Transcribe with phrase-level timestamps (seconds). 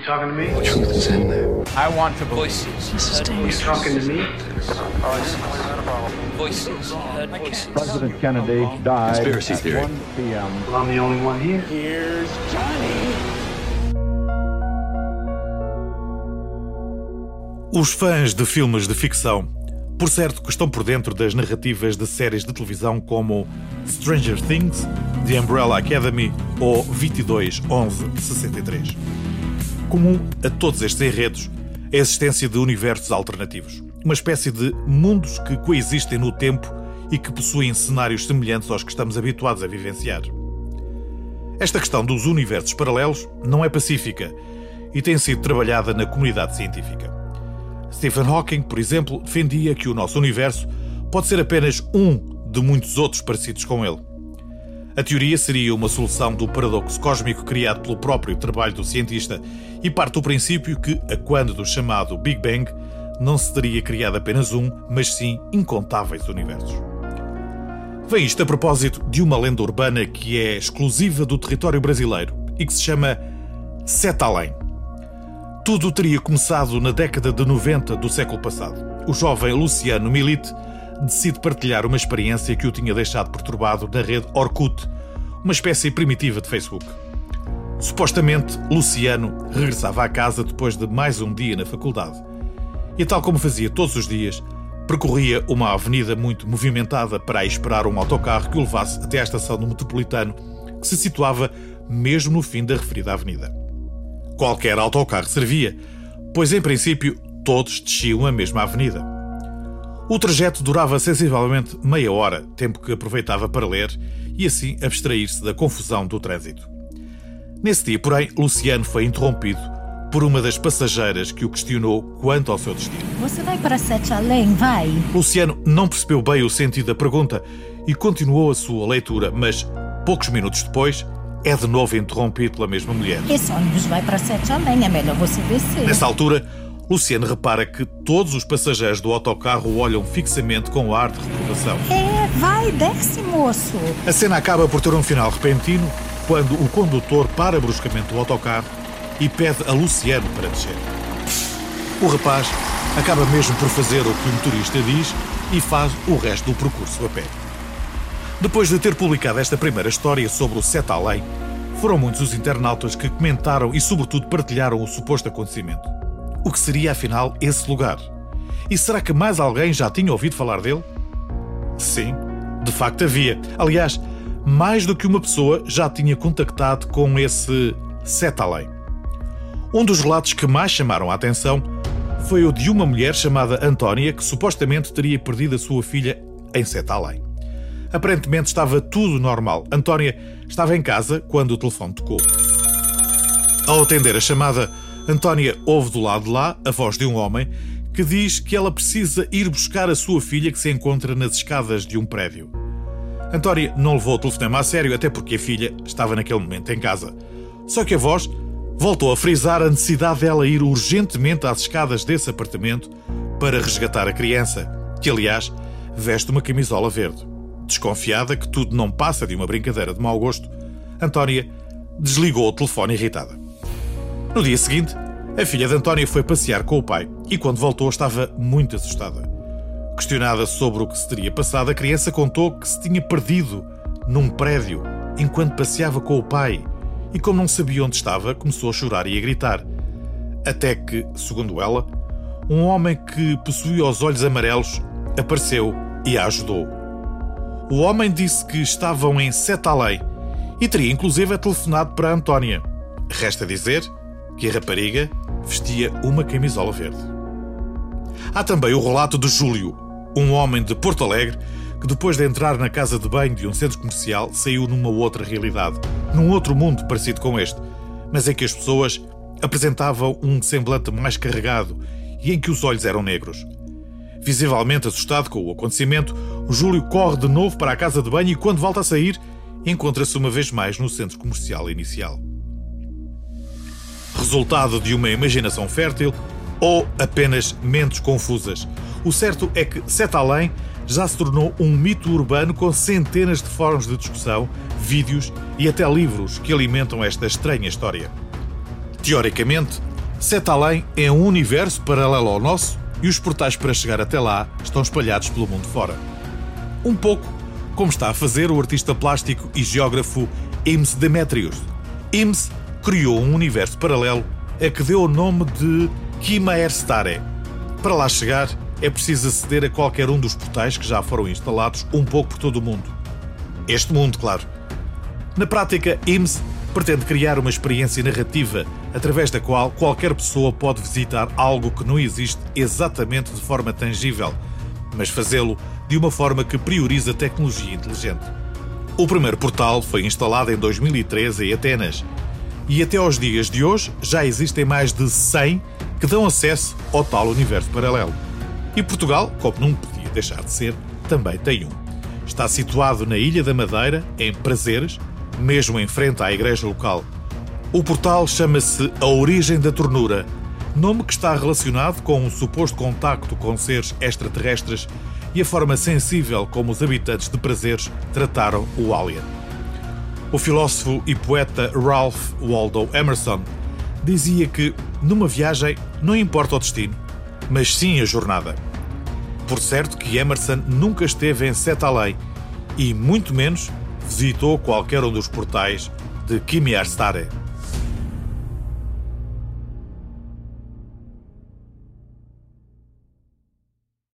[0.00, 0.46] You talking to me?
[0.46, 1.62] The truth is in there.
[1.76, 2.90] I want to voices.
[3.28, 4.24] You talking to me?
[6.38, 6.38] Voices.
[6.38, 6.94] Voices.
[7.66, 9.82] President Kennedy died Conspiracy at theory.
[9.82, 10.66] 1 p.m.
[10.66, 11.60] Well, I'm the only one here.
[11.68, 13.12] Here's Johnny.
[17.74, 19.46] Os fãs de filmes de ficção,
[19.98, 23.46] por certo que estão por dentro das narrativas de séries de televisão como
[23.86, 24.86] Stranger Things,
[25.28, 28.96] The Umbrella Academy ou 221163.
[29.90, 31.50] Comum a todos estes enredos
[31.90, 36.72] é a existência de universos alternativos, uma espécie de mundos que coexistem no tempo
[37.10, 40.22] e que possuem cenários semelhantes aos que estamos habituados a vivenciar.
[41.58, 44.32] Esta questão dos universos paralelos não é pacífica
[44.94, 47.12] e tem sido trabalhada na comunidade científica.
[47.92, 50.68] Stephen Hawking, por exemplo, defendia que o nosso universo
[51.10, 52.16] pode ser apenas um
[52.48, 53.98] de muitos outros parecidos com ele.
[54.96, 59.40] A teoria seria uma solução do paradoxo cósmico criado pelo próprio trabalho do cientista
[59.82, 62.70] e parte do princípio que, a quando do chamado Big Bang,
[63.20, 66.74] não se teria criado apenas um, mas sim incontáveis universos.
[68.08, 72.66] Vem isto a propósito de uma lenda urbana que é exclusiva do território brasileiro e
[72.66, 73.16] que se chama
[73.86, 74.52] Sete Além.
[75.64, 78.84] Tudo teria começado na década de 90 do século passado.
[79.06, 80.52] O jovem Luciano Milite
[81.02, 84.88] decide partilhar uma experiência que o tinha deixado perturbado na rede Orkut,
[85.42, 86.84] uma espécie primitiva de Facebook.
[87.78, 92.22] Supostamente, Luciano regressava à casa depois de mais um dia na faculdade.
[92.98, 94.42] E tal como fazia todos os dias,
[94.86, 99.56] percorria uma avenida muito movimentada para esperar um autocarro que o levasse até à estação
[99.56, 100.34] do metropolitano,
[100.80, 101.50] que se situava
[101.88, 103.50] mesmo no fim da referida avenida.
[104.36, 105.76] Qualquer autocarro servia,
[106.34, 109.09] pois em princípio todos desciam a mesma avenida.
[110.10, 113.96] O trajeto durava sensivelmente meia hora, tempo que aproveitava para ler
[114.36, 116.68] e assim abstrair-se da confusão do trânsito.
[117.62, 119.60] Nesse dia, porém, Luciano foi interrompido
[120.10, 122.98] por uma das passageiras que o questionou quanto ao seu destino.
[123.20, 124.88] Você vai para Sete Além, vai?
[125.14, 127.40] Luciano não percebeu bem o sentido da pergunta
[127.86, 129.64] e continuou a sua leitura, mas
[130.04, 131.06] poucos minutos depois
[131.44, 133.22] é de novo interrompido pela mesma mulher.
[133.30, 135.86] Esse ônibus vai para Sete Além, é melhor você descer.
[135.86, 136.44] Nessa altura,
[136.90, 141.78] Luciano repara que todos os passageiros do autocarro o olham fixamente com ar de reprovação.
[141.88, 143.76] É, vai, desce, moço.
[144.04, 145.88] A cena acaba por ter um final repentino
[146.26, 148.66] quando o condutor para bruscamente o autocarro
[149.20, 150.74] e pede a Luciano para descer.
[152.02, 152.48] O rapaz
[152.98, 155.14] acaba mesmo por fazer o que o motorista diz
[155.52, 157.22] e faz o resto do percurso a pé.
[158.40, 161.22] Depois de ter publicado esta primeira história sobre o Sete Além,
[161.80, 165.99] foram muitos os internautas que comentaram e, sobretudo, partilharam o suposto acontecimento.
[166.44, 167.98] O que seria, afinal, esse lugar?
[168.70, 170.82] E será que mais alguém já tinha ouvido falar dele?
[171.76, 172.14] Sim,
[172.64, 173.38] de facto havia.
[173.58, 174.00] Aliás,
[174.46, 177.74] mais do que uma pessoa já tinha contactado com esse
[178.04, 178.68] Sete Além.
[179.72, 181.62] Um dos relatos que mais chamaram a atenção
[182.28, 186.22] foi o de uma mulher chamada Antónia que supostamente teria perdido a sua filha
[186.54, 187.22] em Sete Além.
[187.92, 189.64] Aparentemente estava tudo normal.
[189.70, 190.16] Antónia
[190.48, 192.18] estava em casa quando o telefone tocou.
[193.66, 194.70] Ao atender a chamada,
[195.08, 197.48] Antónia ouve do lado de lá a voz de um homem
[197.92, 201.84] que diz que ela precisa ir buscar a sua filha que se encontra nas escadas
[201.84, 202.50] de um prédio.
[203.32, 206.78] Antónia não levou o telefonema a sério, até porque a filha estava naquele momento em
[206.78, 207.14] casa.
[207.66, 208.28] Só que a voz
[208.76, 212.90] voltou a frisar a necessidade dela ir urgentemente às escadas desse apartamento
[213.38, 215.52] para resgatar a criança, que aliás
[215.96, 217.26] veste uma camisola verde.
[217.66, 220.48] Desconfiada que tudo não passa de uma brincadeira de mau gosto,
[221.00, 221.48] Antónia
[221.98, 223.38] desligou o telefone irritada.
[224.32, 224.94] No dia seguinte,
[225.36, 229.28] a filha de Antónia foi passear com o pai e, quando voltou, estava muito assustada.
[229.96, 233.66] Questionada sobre o que se teria passado, a criança contou que se tinha perdido
[234.06, 234.84] num prédio
[235.18, 236.64] enquanto passeava com o pai
[237.12, 239.64] e, como não sabia onde estava, começou a chorar e a gritar.
[240.46, 241.84] Até que, segundo ela,
[242.48, 244.80] um homem que possuía os olhos amarelos
[245.18, 245.74] apareceu
[246.06, 246.68] e a ajudou.
[247.68, 250.00] O homem disse que estavam em Sete Além
[250.60, 252.62] e teria inclusive telefonado para Antónia.
[253.10, 253.82] Resta dizer
[254.40, 255.10] que a rapariga
[255.44, 256.96] vestia uma camisola verde.
[258.34, 259.76] Há também o relato de Júlio,
[260.16, 261.38] um homem de Porto Alegre
[261.78, 265.24] que depois de entrar na casa de banho de um centro comercial saiu numa outra
[265.24, 265.78] realidade,
[266.14, 267.60] num outro mundo parecido com este,
[268.12, 269.00] mas em que as pessoas
[269.42, 271.78] apresentavam um semblante mais carregado
[272.22, 273.46] e em que os olhos eram negros.
[274.22, 276.14] Visivelmente assustado com o acontecimento,
[276.50, 279.18] Júlio corre de novo para a casa de banho e, quando volta a sair,
[279.64, 282.29] encontra-se uma vez mais no centro comercial inicial.
[284.30, 286.14] Resultado de uma imaginação fértil
[286.60, 288.68] ou apenas mentes confusas?
[289.04, 290.52] O certo é que Sete Além
[290.86, 294.48] já se tornou um mito urbano com centenas de fóruns de discussão,
[294.78, 298.08] vídeos e até livros que alimentam esta estranha história.
[299.02, 299.82] Teoricamente,
[300.20, 304.46] Sete Além é um universo paralelo ao nosso e os portais para chegar até lá
[304.62, 305.96] estão espalhados pelo mundo fora.
[306.84, 307.26] Um pouco
[307.74, 310.28] como está a fazer o artista plástico e geógrafo
[310.64, 311.56] Ims Demetrius.
[312.12, 312.48] Ims
[312.82, 314.24] criou um universo paralelo
[314.60, 315.90] a que deu o nome de
[316.20, 317.20] Kima Erstare.
[317.82, 318.48] Para lá chegar,
[318.82, 322.38] é preciso aceder a qualquer um dos portais que já foram instalados um pouco por
[322.38, 322.84] todo o mundo.
[323.68, 324.42] Este mundo, claro.
[325.36, 326.42] Na prática, IMS
[326.74, 331.98] pretende criar uma experiência narrativa através da qual qualquer pessoa pode visitar algo que não
[331.98, 334.34] existe exatamente de forma tangível,
[334.96, 335.56] mas fazê-lo
[335.88, 338.24] de uma forma que prioriza a tecnologia inteligente.
[338.96, 342.04] O primeiro portal foi instalado em 2013 em Atenas
[342.70, 345.60] e até aos dias de hoje já existem mais de 100
[345.98, 348.14] que dão acesso ao tal universo paralelo.
[348.76, 350.72] E Portugal, como não podia deixar de ser,
[351.08, 351.68] também tem um.
[352.24, 355.00] Está situado na Ilha da Madeira, em Prazeres,
[355.40, 357.04] mesmo em frente à igreja local.
[357.72, 360.24] O portal chama-se A Origem da Tornura,
[360.76, 364.86] nome que está relacionado com um suposto contacto com seres extraterrestres
[365.34, 369.39] e a forma sensível como os habitantes de Prazeres trataram o alien.
[370.32, 373.40] O filósofo e poeta Ralph Waldo Emerson
[374.04, 374.72] dizia que
[375.02, 376.94] numa viagem não importa o destino,
[377.50, 378.54] mas sim a jornada.
[379.48, 382.16] Por certo que Emerson nunca esteve em Sete Além
[382.78, 383.70] e muito menos
[384.08, 385.90] visitou qualquer um dos portais
[386.26, 387.26] de Kimi Stare.